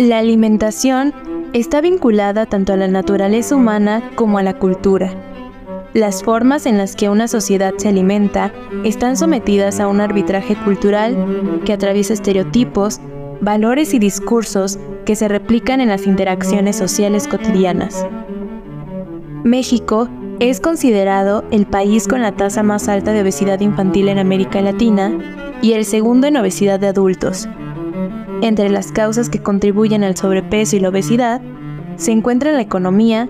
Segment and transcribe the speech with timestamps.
[0.00, 1.12] La alimentación
[1.52, 5.12] está vinculada tanto a la naturaleza humana como a la cultura.
[5.92, 8.50] Las formas en las que una sociedad se alimenta
[8.82, 12.98] están sometidas a un arbitraje cultural que atraviesa estereotipos,
[13.42, 18.06] valores y discursos que se replican en las interacciones sociales cotidianas.
[19.44, 20.08] México
[20.38, 25.12] es considerado el país con la tasa más alta de obesidad infantil en América Latina
[25.60, 27.50] y el segundo en obesidad de adultos.
[28.42, 31.42] Entre las causas que contribuyen al sobrepeso y la obesidad
[31.96, 33.28] se encuentran la economía,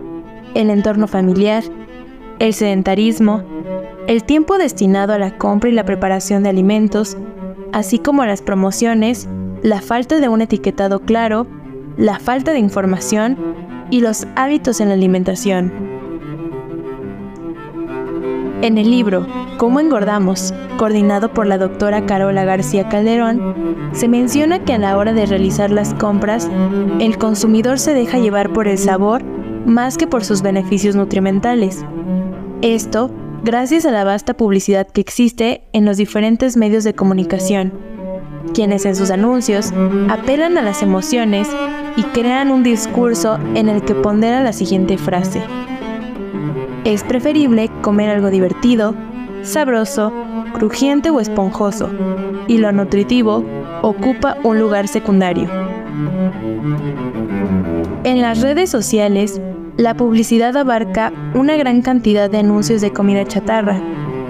[0.54, 1.64] el entorno familiar,
[2.38, 3.42] el sedentarismo,
[4.06, 7.16] el tiempo destinado a la compra y la preparación de alimentos,
[7.72, 9.28] así como las promociones,
[9.62, 11.46] la falta de un etiquetado claro,
[11.96, 13.36] la falta de información
[13.90, 15.99] y los hábitos en la alimentación.
[18.62, 24.74] En el libro Cómo engordamos, coordinado por la doctora Carola García Calderón, se menciona que
[24.74, 26.50] a la hora de realizar las compras,
[27.00, 29.22] el consumidor se deja llevar por el sabor
[29.64, 31.84] más que por sus beneficios nutrimentales.
[32.60, 33.10] Esto
[33.42, 37.72] gracias a la vasta publicidad que existe en los diferentes medios de comunicación,
[38.52, 39.72] quienes en sus anuncios
[40.10, 41.48] apelan a las emociones
[41.96, 45.42] y crean un discurso en el que pondera la siguiente frase.
[46.84, 48.94] Es preferible comer algo divertido,
[49.42, 50.12] sabroso,
[50.54, 51.90] crujiente o esponjoso,
[52.48, 53.44] y lo nutritivo
[53.82, 55.48] ocupa un lugar secundario.
[58.04, 59.40] En las redes sociales,
[59.76, 63.78] la publicidad abarca una gran cantidad de anuncios de comida chatarra,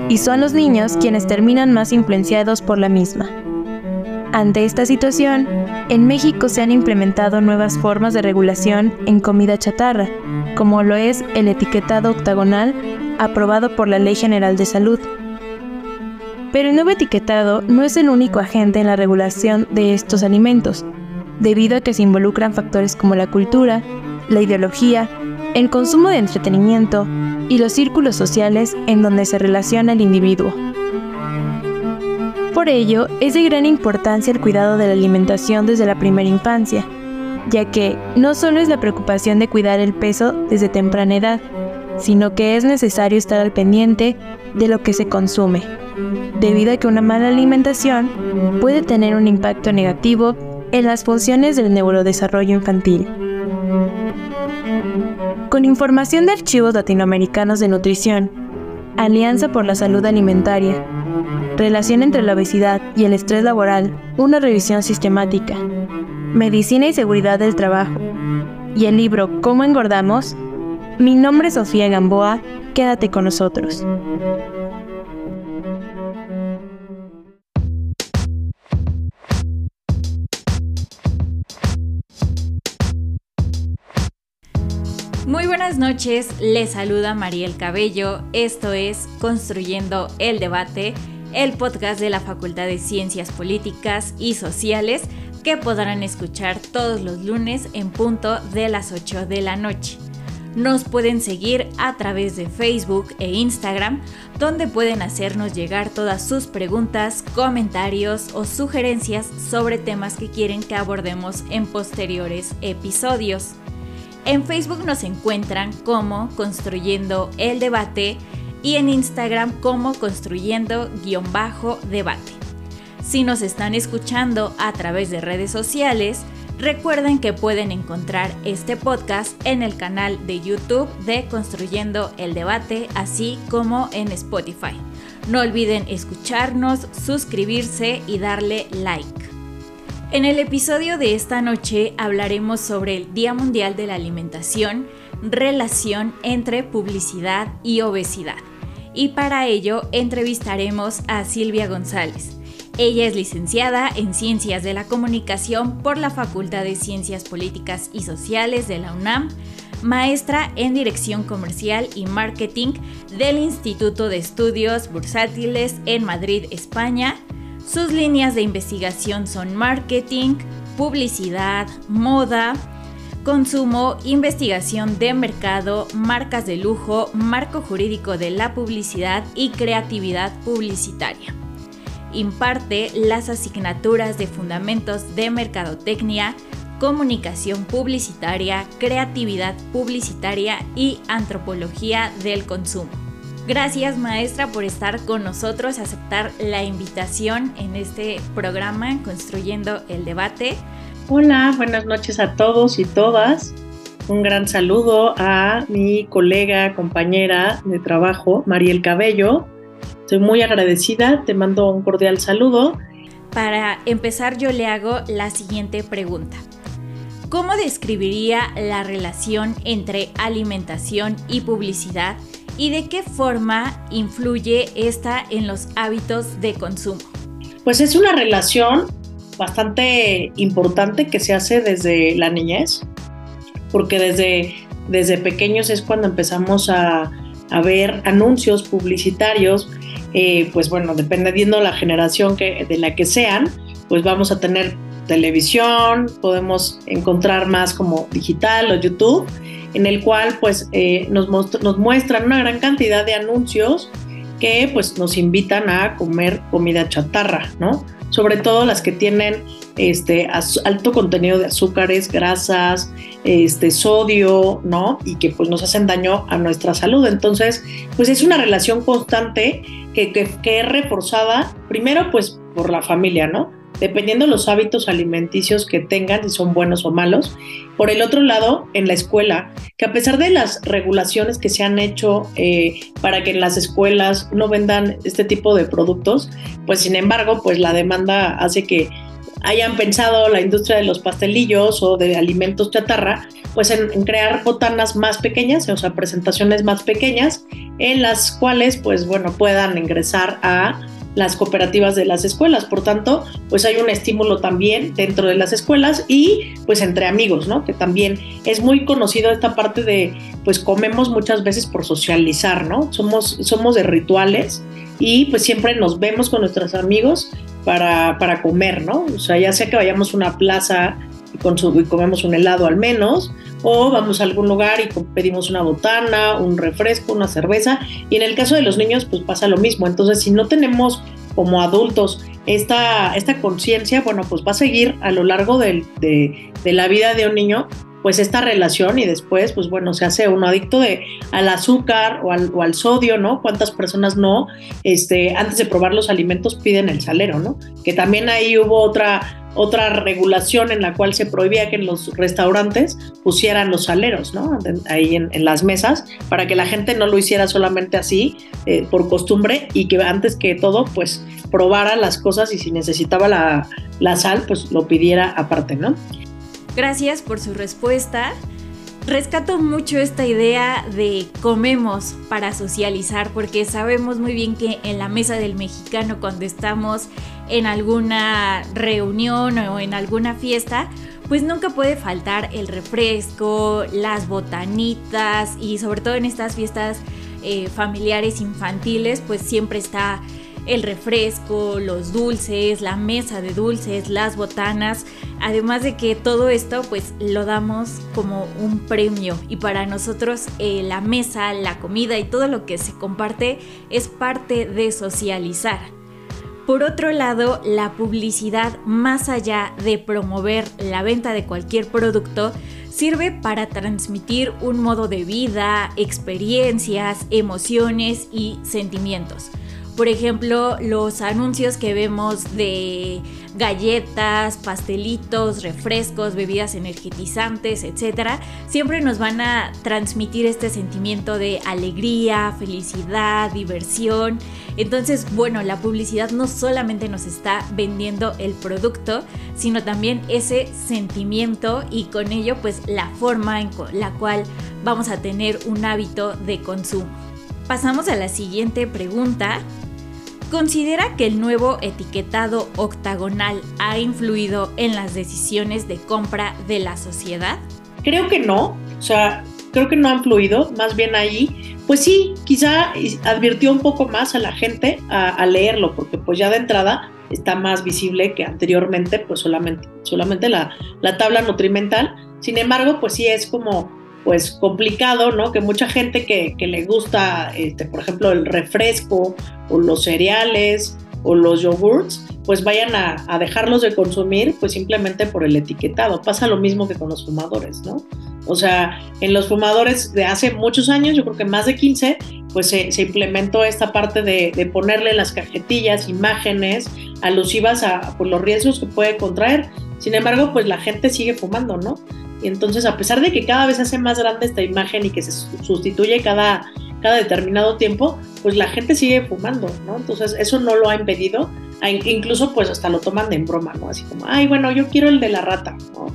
[0.08, 3.28] y son los niños quienes terminan más influenciados por la misma.
[4.32, 5.48] Ante esta situación,
[5.88, 10.08] en México se han implementado nuevas formas de regulación en comida chatarra,
[10.56, 12.72] como lo es el etiquetado octagonal
[13.18, 15.00] aprobado por la Ley General de Salud.
[16.52, 20.84] Pero el nuevo etiquetado no es el único agente en la regulación de estos alimentos,
[21.40, 23.82] debido a que se involucran factores como la cultura,
[24.28, 25.08] la ideología,
[25.54, 27.04] el consumo de entretenimiento
[27.48, 30.54] y los círculos sociales en donde se relaciona el individuo.
[32.54, 36.84] Por ello, es de gran importancia el cuidado de la alimentación desde la primera infancia,
[37.48, 41.40] ya que no solo es la preocupación de cuidar el peso desde temprana edad,
[41.98, 44.16] sino que es necesario estar al pendiente
[44.54, 45.62] de lo que se consume,
[46.40, 48.10] debido a que una mala alimentación
[48.60, 50.36] puede tener un impacto negativo
[50.72, 53.06] en las funciones del neurodesarrollo infantil.
[55.50, 58.49] Con información de archivos latinoamericanos de nutrición,
[58.96, 60.84] Alianza por la Salud Alimentaria,
[61.56, 65.54] Relación entre la obesidad y el estrés laboral, una revisión sistemática,
[66.32, 67.98] Medicina y Seguridad del Trabajo,
[68.74, 70.36] y el libro Cómo engordamos,
[70.98, 72.40] mi nombre es Sofía Gamboa,
[72.74, 73.84] quédate con nosotros.
[85.26, 90.94] Muy buenas noches, les saluda Mariel Cabello, esto es Construyendo el Debate,
[91.34, 95.02] el podcast de la Facultad de Ciencias Políticas y Sociales
[95.44, 99.98] que podrán escuchar todos los lunes en punto de las 8 de la noche.
[100.56, 104.00] Nos pueden seguir a través de Facebook e Instagram,
[104.38, 110.74] donde pueden hacernos llegar todas sus preguntas, comentarios o sugerencias sobre temas que quieren que
[110.74, 113.54] abordemos en posteriores episodios.
[114.24, 118.18] En Facebook nos encuentran como Construyendo el Debate
[118.62, 122.32] y en Instagram como Construyendo-Debate.
[123.02, 126.20] Si nos están escuchando a través de redes sociales,
[126.58, 132.88] recuerden que pueden encontrar este podcast en el canal de YouTube de Construyendo el Debate,
[132.94, 134.76] así como en Spotify.
[135.28, 139.39] No olviden escucharnos, suscribirse y darle like.
[140.12, 144.88] En el episodio de esta noche hablaremos sobre el Día Mundial de la Alimentación,
[145.22, 148.38] relación entre publicidad y obesidad.
[148.92, 152.36] Y para ello entrevistaremos a Silvia González.
[152.76, 158.02] Ella es licenciada en Ciencias de la Comunicación por la Facultad de Ciencias Políticas y
[158.02, 159.28] Sociales de la UNAM,
[159.80, 162.72] maestra en Dirección Comercial y Marketing
[163.16, 167.14] del Instituto de Estudios Bursátiles en Madrid, España.
[167.66, 170.36] Sus líneas de investigación son marketing,
[170.76, 172.54] publicidad, moda,
[173.24, 181.34] consumo, investigación de mercado, marcas de lujo, marco jurídico de la publicidad y creatividad publicitaria.
[182.12, 186.34] Imparte las asignaturas de fundamentos de mercadotecnia,
[186.80, 192.99] comunicación publicitaria, creatividad publicitaria y antropología del consumo.
[193.50, 200.54] Gracias maestra por estar con nosotros, aceptar la invitación en este programa Construyendo el Debate.
[201.08, 203.52] Hola, buenas noches a todos y todas.
[204.06, 209.48] Un gran saludo a mi colega, compañera de trabajo, Mariel Cabello.
[210.02, 212.78] Estoy muy agradecida, te mando un cordial saludo.
[213.32, 216.36] Para empezar yo le hago la siguiente pregunta.
[217.30, 222.16] ¿Cómo describiría la relación entre alimentación y publicidad
[222.60, 227.00] y de qué forma influye esta en los hábitos de consumo?
[227.64, 228.86] Pues es una relación
[229.38, 232.82] bastante importante que se hace desde la niñez,
[233.72, 234.54] porque desde,
[234.88, 237.10] desde pequeños es cuando empezamos a,
[237.64, 239.70] ver anuncios publicitarios,
[240.12, 243.50] eh, pues bueno, dependiendo de la generación que, de la que sean,
[243.88, 244.76] pues vamos a tener
[245.08, 249.26] televisión, podemos encontrar más como digital o YouTube,
[249.74, 253.90] en el cual pues eh, nos, nos muestran una gran cantidad de anuncios
[254.38, 257.84] que pues nos invitan a comer comida chatarra, ¿no?
[258.10, 259.42] sobre todo las que tienen
[259.76, 260.28] este,
[260.64, 262.92] alto contenido de azúcares, grasas,
[263.24, 264.98] este, sodio, ¿no?
[265.04, 267.06] Y que pues nos hacen daño a nuestra salud.
[267.06, 267.64] Entonces,
[267.96, 269.62] pues es una relación constante
[269.94, 273.52] que, que, que es reforzada, primero pues por la familia, ¿no?
[273.80, 277.36] Dependiendo de los hábitos alimenticios que tengan, si son buenos o malos.
[277.76, 281.64] Por el otro lado, en la escuela, que a pesar de las regulaciones que se
[281.64, 286.30] han hecho eh, para que en las escuelas no vendan este tipo de productos,
[286.66, 288.90] pues sin embargo, pues la demanda hace que
[289.42, 294.44] hayan pensado la industria de los pastelillos o de alimentos chatarra, pues en, en, crear
[294.44, 297.46] botanas más pequeñas, o sea, presentaciones más pequeñas,
[297.78, 300.78] en las cuales, pues bueno, puedan ingresar a
[301.14, 302.64] las cooperativas de las escuelas.
[302.64, 307.48] Por tanto, pues hay un estímulo también dentro de las escuelas y pues entre amigos,
[307.48, 307.64] ¿no?
[307.64, 312.92] Que también es muy conocido esta parte de, pues comemos muchas veces por socializar, ¿no?
[312.92, 314.62] Somos, somos de rituales
[314.98, 317.30] y pues siempre nos vemos con nuestros amigos
[317.64, 319.06] para, para comer, ¿no?
[319.14, 320.96] O sea, ya sea que vayamos a una plaza
[321.32, 326.36] y, comemos un helado al menos, o vamos a algún lugar y pedimos una botana,
[326.38, 329.86] un refresco, una cerveza, y en el caso de los niños pues pasa lo mismo,
[329.86, 331.02] entonces si no tenemos
[331.34, 336.72] como adultos esta, esta conciencia, bueno, pues va a seguir a lo largo de, de
[336.72, 337.68] la vida de un niño
[338.02, 342.32] pues esta relación y después, pues bueno, se hace uno adicto de, al azúcar o
[342.32, 343.42] al, o al, sodio, ¿no?
[343.42, 344.46] ¿Cuántas personas no,
[344.84, 347.58] este, antes de probar los alimentos piden el salero, ¿no?
[347.84, 352.14] Que también ahí hubo otra, otra regulación en la cual se prohibía que en los
[352.16, 354.58] restaurantes pusieran los saleros, ¿no?
[354.88, 358.36] Ahí en, las mesas, para que la gente no lo hiciera solamente así,
[358.66, 363.28] eh, por costumbre, y que antes que todo, pues probara las cosas y si necesitaba
[363.28, 365.94] la sal, pues lo pidiera aparte, ¿no?
[366.76, 368.32] Gracias por su respuesta.
[369.06, 375.08] Rescato mucho esta idea de comemos para socializar porque sabemos muy bien que en la
[375.08, 377.08] mesa del mexicano cuando estamos
[377.48, 380.88] en alguna reunión o en alguna fiesta,
[381.28, 386.98] pues nunca puede faltar el refresco, las botanitas y sobre todo en estas fiestas
[387.42, 390.20] eh, familiares infantiles, pues siempre está
[390.70, 395.04] el refresco, los dulces, la mesa de dulces, las botanas,
[395.40, 400.84] además de que todo esto pues lo damos como un premio y para nosotros eh,
[400.84, 403.58] la mesa, la comida y todo lo que se comparte
[403.90, 405.80] es parte de socializar.
[406.66, 412.52] Por otro lado, la publicidad, más allá de promover la venta de cualquier producto,
[412.88, 419.50] sirve para transmitir un modo de vida, experiencias, emociones y sentimientos.
[420.00, 423.20] Por ejemplo, los anuncios que vemos de
[423.56, 432.56] galletas, pastelitos, refrescos, bebidas energetizantes, etc., siempre nos van a transmitir este sentimiento de alegría,
[432.58, 434.38] felicidad, diversión.
[434.78, 439.22] Entonces, bueno, la publicidad no solamente nos está vendiendo el producto,
[439.54, 444.44] sino también ese sentimiento y con ello pues la forma en la cual
[444.82, 447.04] vamos a tener un hábito de consumo.
[447.68, 449.60] Pasamos a la siguiente pregunta
[450.50, 456.96] ¿Considera que el nuevo etiquetado octagonal ha influido en las decisiones de compra de la
[456.96, 457.60] sociedad?
[458.02, 458.76] Creo que no.
[458.98, 462.92] O sea, creo que no han fluido, más bien ahí, pues sí, quizá
[463.24, 467.10] advirtió un poco más a la gente a, a leerlo, porque pues ya de entrada
[467.30, 472.16] está más visible que anteriormente, pues solamente, solamente la, la tabla nutrimental.
[472.40, 475.52] Sin embargo, pues sí es como pues complicado, ¿no?
[475.52, 479.34] Que mucha gente que, le gusta, este, por ejemplo, el refresco
[479.68, 485.44] o los cereales o los yogurts, pues vayan a, dejarlos de consumir, pues simplemente por
[485.44, 486.22] el etiquetado.
[486.22, 488.04] Pasa lo mismo que con los fumadores, ¿no?
[488.46, 492.18] O sea, en los fumadores de hace muchos años, yo creo que más de 15,
[492.52, 496.90] pues se, implementó esta parte de, de, ponerle las cajetillas, imágenes
[497.22, 499.70] alusivas a pues, los riesgos que puede contraer.
[499.98, 501.96] Sin embargo, pues la gente sigue fumando, ¿no?
[502.42, 505.10] Y entonces, a pesar de que cada vez se hace más grande esta imagen y
[505.10, 505.32] que se
[505.62, 506.70] sustituye cada,
[507.02, 509.96] cada determinado tiempo, pues la gente sigue fumando, ¿no?
[509.96, 511.50] Entonces, eso no lo ha impedido.
[512.04, 513.88] Incluso, pues hasta lo toman de en broma, ¿no?
[513.88, 516.06] Así como, ay, bueno, yo quiero el de la rata, ¿no?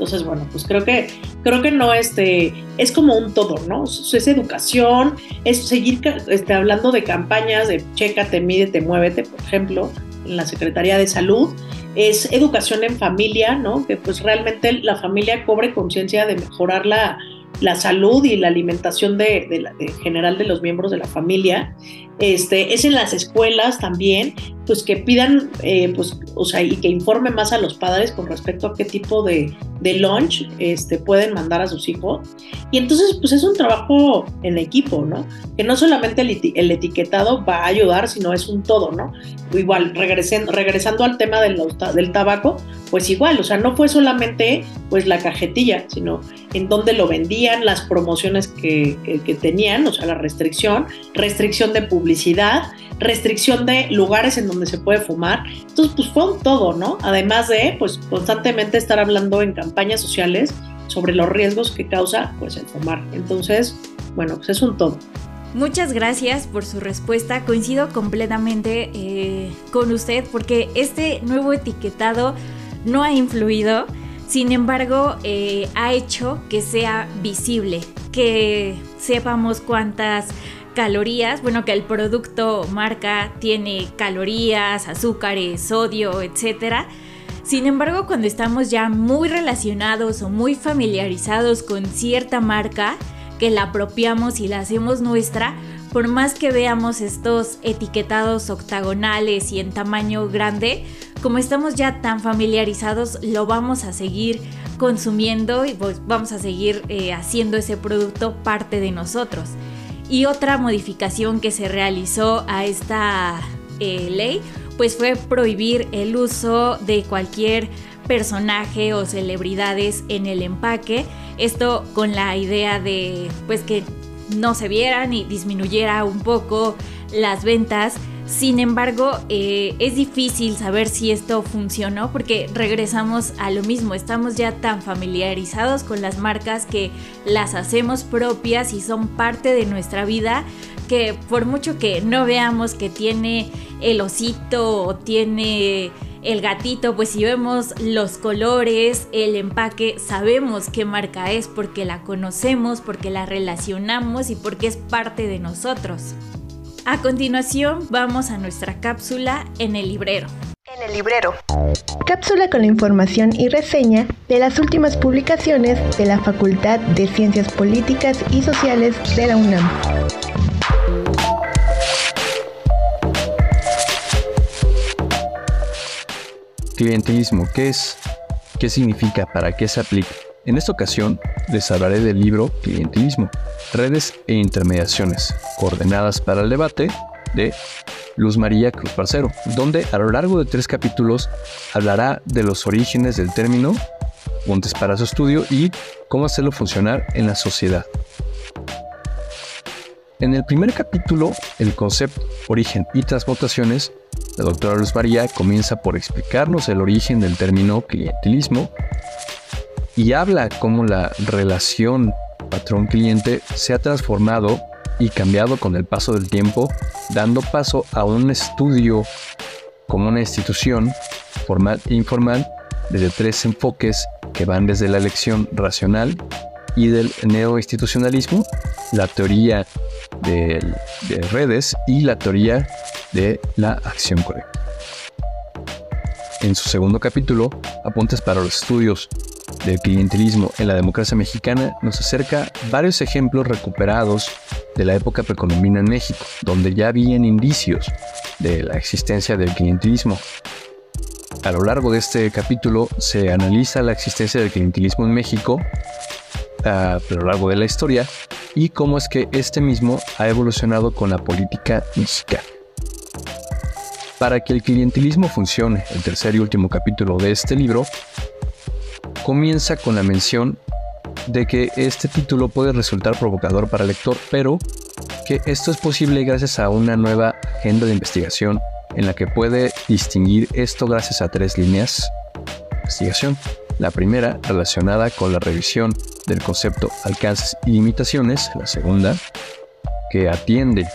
[0.00, 1.08] Entonces, bueno, pues creo que,
[1.42, 3.84] creo que no, este, es como un todo, ¿no?
[3.84, 9.92] Es educación, es seguir este, hablando de campañas de chécate, mídete, muévete, por ejemplo,
[10.24, 11.50] en la Secretaría de Salud,
[11.94, 13.86] es educación en familia, ¿no?
[13.86, 17.18] Que pues realmente la familia cobre conciencia de mejorar la,
[17.60, 21.74] la, salud y la alimentación de, general de los miembros de la familia.
[22.18, 24.34] Este, es en las escuelas también,
[24.66, 28.26] pues que pidan, eh, pues, o sea, y que informen más a los padres con
[28.26, 32.28] respecto a qué tipo de, de lunch este, pueden mandar a sus hijos.
[32.70, 35.26] Y entonces, pues es un trabajo en equipo, ¿no?
[35.56, 39.12] Que no solamente el, el etiquetado va a ayudar, sino es un todo, ¿no?
[39.52, 41.60] Igual, regresando, regresando al tema del,
[41.94, 42.58] del tabaco,
[42.90, 46.20] pues igual, o sea, no fue solamente pues la cajetilla, sino
[46.52, 51.82] en dónde lo vendían, las promociones que, que, tenían, o sea, la restricción, restricción de
[51.82, 52.64] publicidad,
[52.98, 55.44] restricción de lugares en donde se puede fumar.
[55.48, 56.98] Entonces, pues fue un todo, ¿no?
[57.02, 60.52] Además de, pues, constantemente estar hablando en campañas sociales
[60.88, 63.02] sobre los riesgos que causa, pues, el fumar.
[63.12, 63.76] Entonces,
[64.16, 64.98] bueno, pues es un todo.
[65.54, 67.44] Muchas gracias por su respuesta.
[67.44, 72.34] Coincido completamente eh, con usted porque este nuevo etiquetado
[72.84, 73.86] no ha influido.
[74.30, 77.80] Sin embargo, eh, ha hecho que sea visible,
[78.12, 80.28] que sepamos cuántas
[80.76, 86.86] calorías, bueno, que el producto marca tiene calorías, azúcares, sodio, etcétera.
[87.42, 92.98] Sin embargo, cuando estamos ya muy relacionados o muy familiarizados con cierta marca,
[93.40, 95.56] que la apropiamos y la hacemos nuestra,
[95.92, 100.84] por más que veamos estos etiquetados octagonales y en tamaño grande,
[101.22, 104.40] como estamos ya tan familiarizados, lo vamos a seguir
[104.78, 109.50] consumiendo y pues vamos a seguir eh, haciendo ese producto parte de nosotros.
[110.08, 113.40] Y otra modificación que se realizó a esta
[113.78, 114.40] eh, ley,
[114.76, 117.68] pues fue prohibir el uso de cualquier
[118.08, 121.04] personaje o celebridades en el empaque.
[121.38, 123.84] Esto con la idea de pues que
[124.36, 126.76] no se vieran y disminuyera un poco
[127.12, 127.94] las ventas.
[128.30, 133.92] Sin embargo, eh, es difícil saber si esto funcionó porque regresamos a lo mismo.
[133.92, 136.92] Estamos ya tan familiarizados con las marcas que
[137.26, 140.44] las hacemos propias y son parte de nuestra vida
[140.88, 145.90] que por mucho que no veamos que tiene el osito o tiene
[146.22, 152.02] el gatito, pues si vemos los colores, el empaque, sabemos qué marca es porque la
[152.02, 156.14] conocemos, porque la relacionamos y porque es parte de nosotros.
[156.84, 160.28] A continuación vamos a nuestra cápsula en el librero.
[160.66, 161.34] En el librero.
[162.06, 167.52] Cápsula con la información y reseña de las últimas publicaciones de la Facultad de Ciencias
[167.52, 169.68] Políticas y Sociales de la UNAM.
[176.76, 177.98] Clientelismo, ¿qué es?
[178.58, 179.26] ¿Qué significa?
[179.26, 180.08] ¿Para qué se aplica?
[180.46, 181.20] En esta ocasión
[181.52, 183.28] les hablaré del libro Clientelismo,
[183.74, 186.88] redes e intermediaciones, coordenadas para el debate
[187.34, 187.52] de
[188.16, 191.28] Luz María Cruz Parcero, donde a lo largo de tres capítulos
[191.74, 193.74] hablará de los orígenes del término,
[194.46, 195.70] puntos para su estudio y
[196.08, 197.84] cómo hacerlo funcionar en la sociedad.
[200.20, 203.92] En el primer capítulo, el concepto, origen y transmutaciones,
[204.38, 208.70] la doctora Luz María comienza por explicarnos el origen del término clientelismo
[210.00, 212.14] y habla cómo la relación
[212.48, 214.58] patrón-cliente se ha transformado
[214.98, 216.70] y cambiado con el paso del tiempo,
[217.10, 219.02] dando paso a un estudio
[219.86, 220.90] como una institución
[221.46, 222.48] formal e informal
[222.88, 226.16] desde tres enfoques que van desde la elección racional
[226.76, 228.42] y del neoinstitucionalismo,
[228.92, 229.66] la teoría
[230.22, 230.64] de,
[231.10, 232.66] de redes y la teoría
[233.12, 234.60] de la acción correcta.
[236.40, 237.50] En su segundo capítulo,
[237.84, 239.10] Apuntes para los estudios
[239.64, 244.30] del clientelismo en la democracia mexicana nos acerca varios ejemplos recuperados
[244.76, 247.90] de la época precolombina en México, donde ya habían indicios
[248.38, 250.18] de la existencia del clientelismo.
[251.44, 255.60] A lo largo de este capítulo se analiza la existencia del clientelismo en México
[256.64, 258.06] a lo largo de la historia
[258.54, 262.42] y cómo es que este mismo ha evolucionado con la política mexicana.
[264.18, 267.86] Para que el clientelismo funcione, el tercer y último capítulo de este libro
[269.24, 270.58] comienza con la mención
[271.26, 274.58] de que este título puede resultar provocador para el lector, pero
[275.26, 278.60] que esto es posible gracias a una nueva agenda de investigación
[278.96, 283.36] en la que puede distinguir esto gracias a tres líneas de investigación.
[283.78, 285.94] La primera relacionada con la revisión
[286.26, 289.16] del concepto alcances y limitaciones, la segunda
[290.10, 290.86] que atiende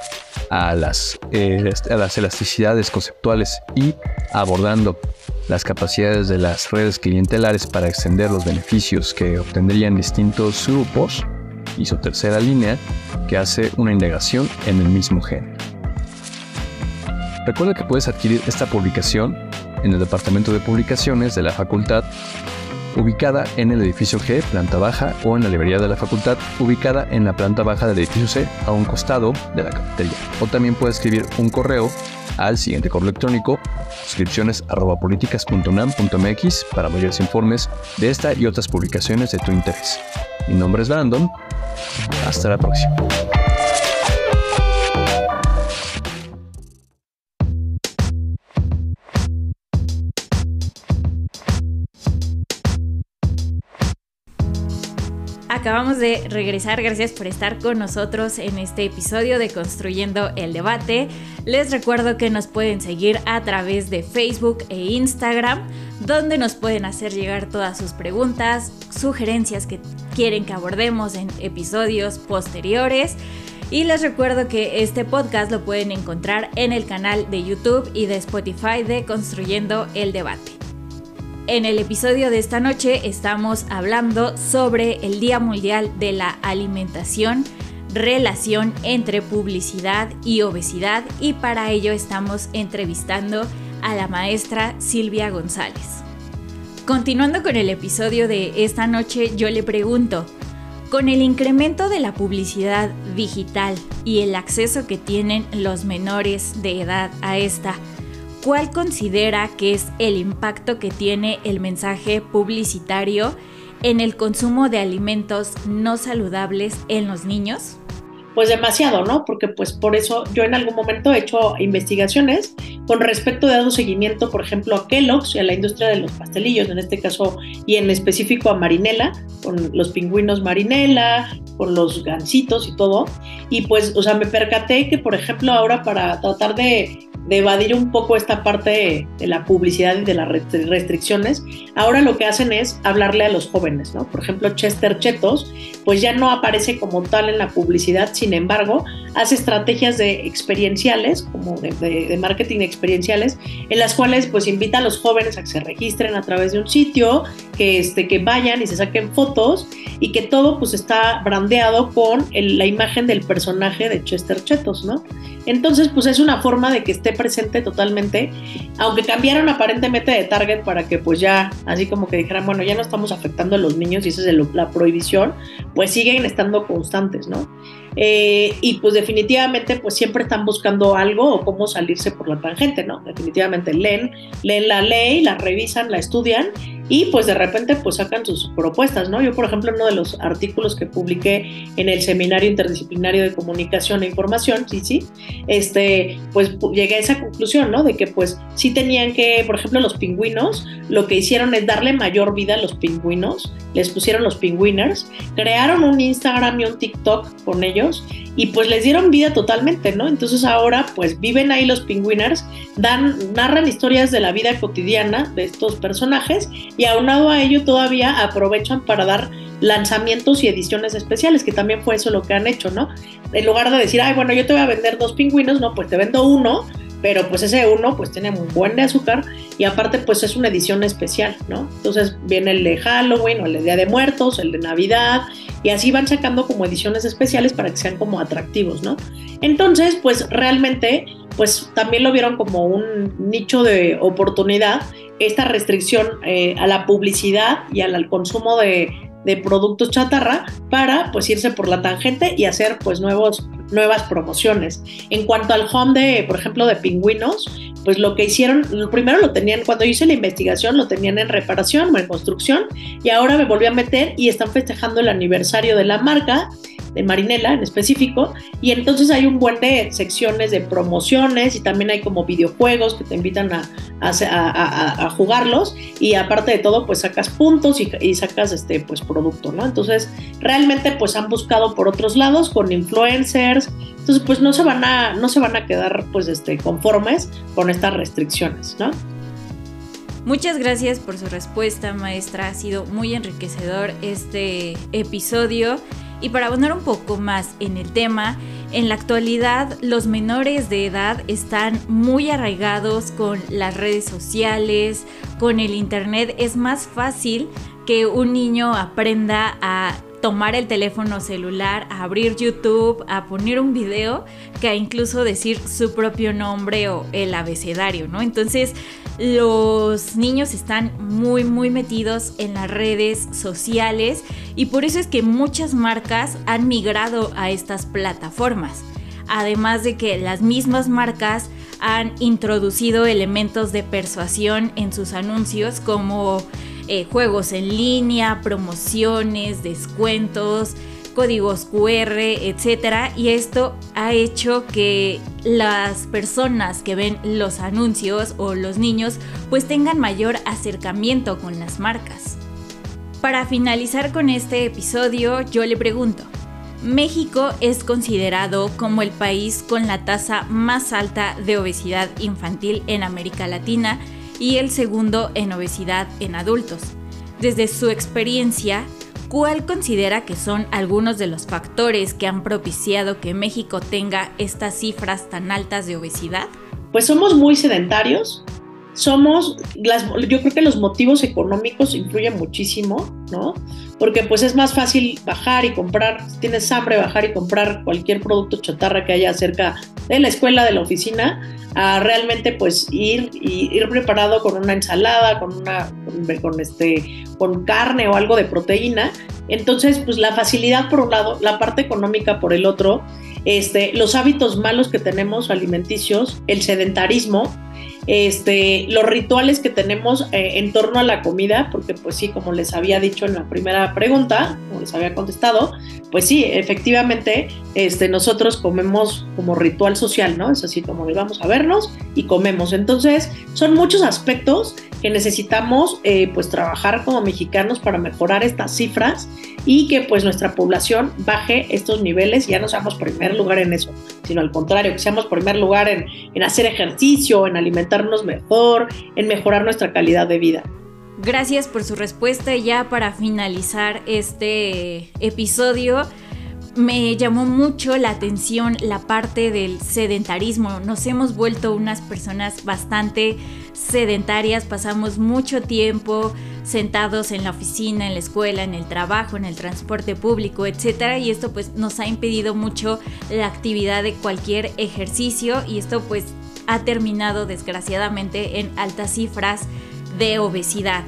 [0.50, 3.96] a las, eh, a las elasticidades conceptuales y
[4.34, 5.00] abordando
[5.48, 11.25] las capacidades de las redes clientelares para extender los beneficios que obtendrían distintos grupos
[11.78, 12.78] y su tercera línea
[13.28, 15.58] que hace una indagación en el mismo género.
[17.46, 19.38] Recuerda que puedes adquirir esta publicación
[19.84, 22.04] en el Departamento de Publicaciones de la Facultad
[22.96, 27.08] ubicada en el edificio G, planta baja, o en la librería de la facultad, ubicada
[27.12, 30.18] en la planta baja del edificio C, a un costado de la cafetería.
[30.40, 31.92] O también puedes escribir un correo
[32.38, 33.60] al siguiente correo electrónico
[34.06, 40.00] suscripciones.políticas.unam.mx para mayores informes de esta y otras publicaciones de tu interés.
[40.48, 41.30] Mi nombre es Brandon.
[42.27, 42.96] Hasta la próxima.
[55.55, 61.07] Acabamos de regresar, gracias por estar con nosotros en este episodio de Construyendo el Debate.
[61.45, 65.65] Les recuerdo que nos pueden seguir a través de Facebook e Instagram,
[66.01, 69.79] donde nos pueden hacer llegar todas sus preguntas, sugerencias que
[70.13, 73.15] quieren que abordemos en episodios posteriores.
[73.71, 78.07] Y les recuerdo que este podcast lo pueden encontrar en el canal de YouTube y
[78.07, 80.54] de Spotify de Construyendo el Debate.
[81.48, 87.44] En el episodio de esta noche estamos hablando sobre el Día Mundial de la Alimentación,
[87.94, 93.46] relación entre publicidad y obesidad y para ello estamos entrevistando
[93.84, 96.01] a la maestra Silvia González.
[96.88, 100.25] Continuando con el episodio de esta noche, yo le pregunto,
[100.90, 106.81] con el incremento de la publicidad digital y el acceso que tienen los menores de
[106.81, 107.75] edad a esta,
[108.46, 113.36] ¿cuál considera que es el impacto que tiene el mensaje publicitario
[113.81, 117.77] en el consumo de alimentos no saludables en los niños?
[118.36, 119.25] Pues demasiado, ¿no?
[119.25, 122.53] Porque pues por eso yo en algún momento he hecho investigaciones
[122.86, 126.12] con respecto de dado seguimiento, por ejemplo, a Kellogg's y a la industria de los
[126.12, 129.12] pastelillos, en este caso, y en específico a Marinela,
[129.44, 133.05] con los pingüinos Marinela, con los gansitos y todo.
[133.50, 137.74] Y pues, o sea, me percaté que, por ejemplo, ahora para tratar de de evadir
[137.74, 141.44] un poco esta parte de, la publicidad y de las restricciones,
[141.75, 144.05] ahora lo que hacen es hablarle a los jóvenes, ¿no?
[144.05, 145.51] Por ejemplo, Chester Chetos,
[145.83, 148.85] pues ya no aparece como tal en la publicidad, sin embargo,
[149.16, 153.38] hace estrategias de experienciales, como de, marketing experienciales,
[153.70, 156.59] en las cuales pues invita a los jóvenes a que se registren a través de
[156.59, 157.24] un sitio,
[157.57, 159.68] que, este, que vayan y se saquen fotos
[160.00, 165.03] y que todo pues está brandeado con la imagen del personaje de Chester Chetos, ¿no?
[165.46, 168.32] Entonces, pues es una forma de que esté presente totalmente,
[168.78, 172.75] aunque cambiaron aparentemente de target para que pues ya, así como que dijeran, bueno, ya
[172.75, 175.34] no estamos afectando a los niños y esa es la prohibición,
[175.74, 177.48] pues siguen estando constantes, ¿no?
[177.98, 182.84] Eh, y pues definitivamente pues siempre están buscando algo o cómo salirse por la tangente,
[182.84, 183.00] ¿no?
[183.00, 184.12] Definitivamente leen,
[184.44, 186.48] leen la ley, la revisan, la estudian
[186.87, 189.21] y pues de repente pues sacan sus propuestas, ¿no?
[189.21, 194.03] Yo por ejemplo uno de los artículos que publiqué en el Seminario Interdisciplinario de Comunicación
[194.03, 195.05] e Información, sí, sí,
[195.48, 197.83] este, pues llegué a esa conclusión, ¿no?
[197.83, 201.93] De que pues sí tenían que, por ejemplo los pingüinos, lo que hicieron es darle
[201.93, 207.43] mayor vida a los pingüinos, les pusieron los pingüiners, crearon un Instagram y un TikTok
[207.43, 208.03] con ellos
[208.35, 210.07] y pues les dieron vida totalmente, ¿no?
[210.07, 212.45] Entonces ahora pues viven ahí los pingüiners,
[212.75, 218.24] dan, narran historias de la vida cotidiana de estos personajes y aunado a ello todavía
[218.24, 219.29] aprovechan para dar
[219.61, 222.90] lanzamientos y ediciones especiales, que también fue eso lo que han hecho, ¿no?
[223.31, 225.88] En lugar de decir, ay, bueno, yo te voy a vender dos pingüinos, no, pues
[225.88, 226.66] te vendo uno,
[227.01, 229.24] pero pues ese uno pues tiene un buen de azúcar
[229.59, 231.70] y aparte pues es una edición especial, ¿no?
[231.77, 235.22] Entonces viene el de Halloween o el de Día de Muertos, el de Navidad
[235.61, 238.98] y así van sacando como ediciones especiales para que sean como atractivos, ¿no?
[239.42, 241.05] Entonces pues realmente
[241.38, 244.81] pues también lo vieron como un nicho de oportunidad
[245.20, 248.90] esta restricción eh, a la publicidad y al, consumo de,
[249.25, 254.84] de productos chatarra para pues irse por la tangente y hacer pues nuevos, nuevas promociones.
[255.10, 257.50] En cuanto al home de, por ejemplo, de pingüinos,
[257.84, 261.94] pues lo que hicieron, primero lo tenían, cuando hice la investigación, lo tenían en reparación
[261.94, 262.66] o en construcción
[263.04, 266.50] y ahora me volví a meter y están festejando el aniversario de la marca
[266.96, 271.92] de Marinela en específico, y entonces hay un buen de secciones de promociones y también
[271.92, 277.79] hay como videojuegos que te invitan a, jugarlos y aparte de todo pues sacas puntos
[277.79, 279.66] y, y, sacas este pues producto, ¿no?
[279.66, 284.84] Entonces realmente pues han buscado por otros lados con influencers, entonces pues no se van
[284.84, 288.92] a, no se van a quedar pues este conformes con estas restricciones, ¿no?
[290.25, 292.48] Muchas gracias por su respuesta, maestra.
[292.48, 295.79] Ha sido muy enriquecedor este episodio.
[296.22, 298.38] Y para abonar un poco más en el tema,
[298.72, 305.06] en la actualidad los menores de edad están muy arraigados con las redes sociales,
[305.40, 306.36] con el internet.
[306.38, 307.50] Es más fácil
[307.86, 313.75] que un niño aprenda a tomar el teléfono celular, a abrir YouTube, a poner un
[313.75, 314.25] video,
[314.59, 318.24] que a incluso decir su propio nombre o el abecedario, ¿no?
[318.24, 318.74] Entonces,
[319.20, 324.24] los niños están muy, muy metidos en las redes sociales
[324.55, 328.83] y por eso es que muchas marcas han migrado a estas plataformas.
[329.27, 336.42] Además de que las mismas marcas han introducido elementos de persuasión en sus anuncios como
[336.87, 340.75] eh, juegos en línea, promociones, descuentos,
[341.15, 343.11] códigos QR, etc.
[343.15, 349.17] Y esto ha hecho que las personas que ven los anuncios o los niños
[349.50, 352.37] pues tengan mayor acercamiento con las marcas.
[353.21, 356.24] Para finalizar con este episodio, yo le pregunto,
[356.83, 363.01] México es considerado como el país con la tasa más alta de obesidad infantil en
[363.01, 364.00] América Latina
[364.39, 366.81] y el segundo en obesidad en adultos.
[367.39, 368.85] Desde su experiencia,
[369.29, 374.75] ¿cuál considera que son algunos de los factores que han propiciado que México tenga estas
[374.75, 376.48] cifras tan altas de obesidad?
[376.91, 378.45] Pues somos muy sedentarios,
[378.93, 383.53] somos, yo creo que los motivos económicos influyen muchísimo, ¿no?
[384.00, 388.22] Porque pues es más fácil bajar y comprar, si tienes hambre, bajar y comprar cualquier
[388.22, 389.75] producto chatarra que haya cerca
[390.07, 391.42] de la escuela, de la oficina,
[391.75, 395.92] a realmente pues ir y ir preparado con una ensalada, con una
[396.42, 399.11] con, este con carne o algo de proteína.
[399.48, 403.03] Entonces, pues la facilidad por un lado, la parte económica por el otro,
[403.44, 407.53] este, los hábitos malos que tenemos alimenticios, el sedentarismo,
[408.07, 412.53] este, los rituales que tenemos eh, en torno a la comida, porque pues sí, como
[412.53, 415.72] les había dicho en la primera pregunta, como les había contestado,
[416.12, 420.51] pues sí, efectivamente, este, nosotros comemos como ritual social, ¿no?
[420.51, 422.74] Es así como vamos a vernos y comemos.
[422.74, 429.30] Entonces, son muchos aspectos que necesitamos eh, pues trabajar como mexicanos para mejorar estas cifras
[429.66, 433.92] y que pues nuestra población baje estos niveles, ya no seamos primer lugar en eso,
[434.24, 439.28] sino al contrario, que seamos primer lugar en, en hacer ejercicio, en alimentarnos mejor, en
[439.28, 440.64] mejorar nuestra calidad de vida.
[441.18, 446.04] Gracias por su respuesta ya para finalizar este episodio
[446.75, 450.82] me llamó mucho la atención la parte del sedentarismo.
[450.82, 453.38] Nos hemos vuelto unas personas bastante
[453.72, 456.34] sedentarias, pasamos mucho tiempo
[456.66, 461.18] sentados en la oficina, en la escuela, en el trabajo, en el transporte público, etc.
[461.20, 463.00] Y esto pues nos ha impedido mucho
[463.30, 466.25] la actividad de cualquier ejercicio y esto pues
[466.68, 469.68] ha terminado desgraciadamente en altas cifras
[470.18, 471.04] de obesidad.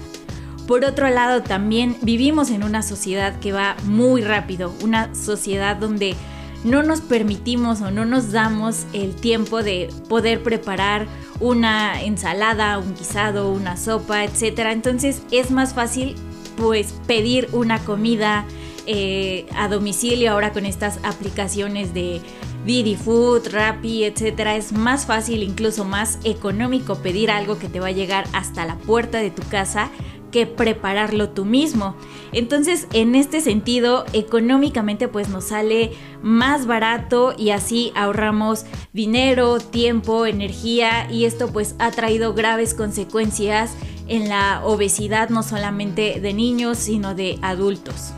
[0.68, 6.16] Por otro lado, también vivimos en una sociedad que va muy rápido, una sociedad donde
[6.64, 11.08] no nos permitimos o no nos damos el tiempo de poder preparar
[11.40, 14.60] una ensalada, un guisado, una sopa, etc.
[14.72, 16.16] Entonces es más fácil
[16.58, 18.46] pues pedir una comida
[18.88, 22.22] eh, a domicilio ahora con estas aplicaciones de
[22.68, 24.40] Didi Food, Rappi, etc.
[24.58, 28.76] Es más fácil, incluso más económico pedir algo que te va a llegar hasta la
[28.76, 29.90] puerta de tu casa
[30.32, 31.96] que prepararlo tú mismo.
[32.34, 40.26] Entonces, en este sentido, económicamente pues nos sale más barato y así ahorramos dinero, tiempo,
[40.26, 43.76] energía y esto pues ha traído graves consecuencias
[44.10, 48.12] en la obesidad no solamente de niños, sino de adultos.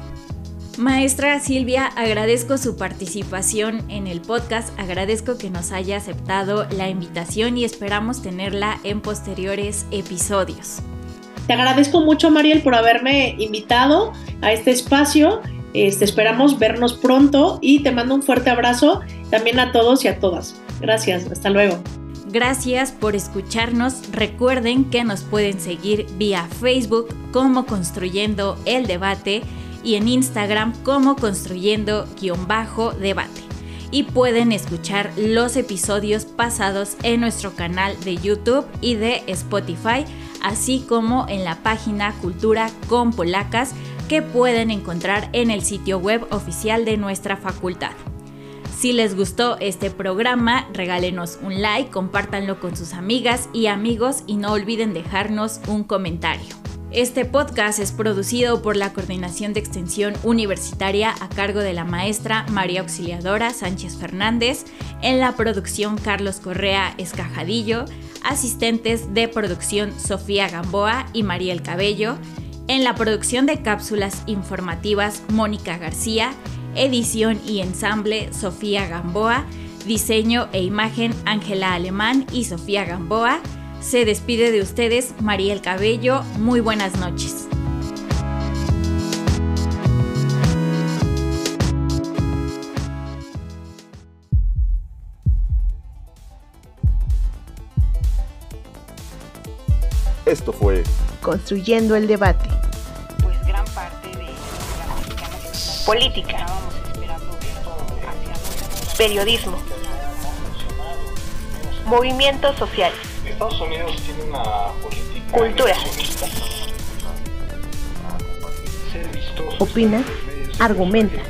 [0.79, 7.57] Maestra Silvia, agradezco su participación en el podcast, agradezco que nos haya aceptado la invitación
[7.57, 10.77] y esperamos tenerla en posteriores episodios.
[11.47, 15.41] Te agradezco mucho, Mariel, por haberme invitado a este espacio.
[15.73, 20.17] Este, esperamos vernos pronto y te mando un fuerte abrazo también a todos y a
[20.17, 20.55] todas.
[20.79, 21.77] Gracias, hasta luego.
[22.31, 24.09] Gracias por escucharnos.
[24.13, 29.43] Recuerden que nos pueden seguir vía Facebook como Construyendo el Debate
[29.83, 33.41] y en Instagram como Construyendo-Debate.
[33.91, 40.05] Y pueden escuchar los episodios pasados en nuestro canal de YouTube y de Spotify,
[40.43, 43.73] así como en la página Cultura con Polacas
[44.07, 47.91] que pueden encontrar en el sitio web oficial de nuestra facultad.
[48.79, 54.37] Si les gustó este programa, regálenos un like, compártanlo con sus amigas y amigos y
[54.37, 56.55] no olviden dejarnos un comentario.
[56.91, 62.45] Este podcast es producido por la Coordinación de Extensión Universitaria a cargo de la maestra
[62.49, 64.65] María Auxiliadora Sánchez Fernández,
[65.01, 67.85] en la producción Carlos Correa Escajadillo,
[68.23, 72.17] asistentes de producción Sofía Gamboa y Mariel Cabello,
[72.67, 76.31] en la producción de cápsulas informativas Mónica García
[76.75, 79.45] edición y ensamble Sofía Gamboa,
[79.85, 83.39] diseño e imagen Ángela Alemán y Sofía Gamboa.
[83.81, 86.21] Se despide de ustedes Mariel Cabello.
[86.37, 87.47] Muy buenas noches.
[100.25, 100.83] Esto fue
[101.21, 102.47] Construyendo el debate.
[103.23, 104.27] Pues gran parte de
[105.85, 106.45] Política.
[108.97, 109.57] Periodismo.
[111.85, 113.08] Movimientos sociales.
[113.39, 114.43] Estados Unidos tiene una
[114.83, 115.73] política Cultura.
[119.59, 120.03] Opina,
[120.59, 121.21] argumenta,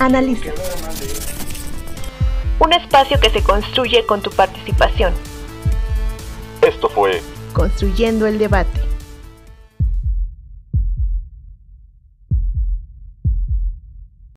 [0.00, 0.50] analiza.
[2.58, 5.14] Un espacio que se construye con tu participación.
[6.60, 8.93] Esto fue Construyendo el debate.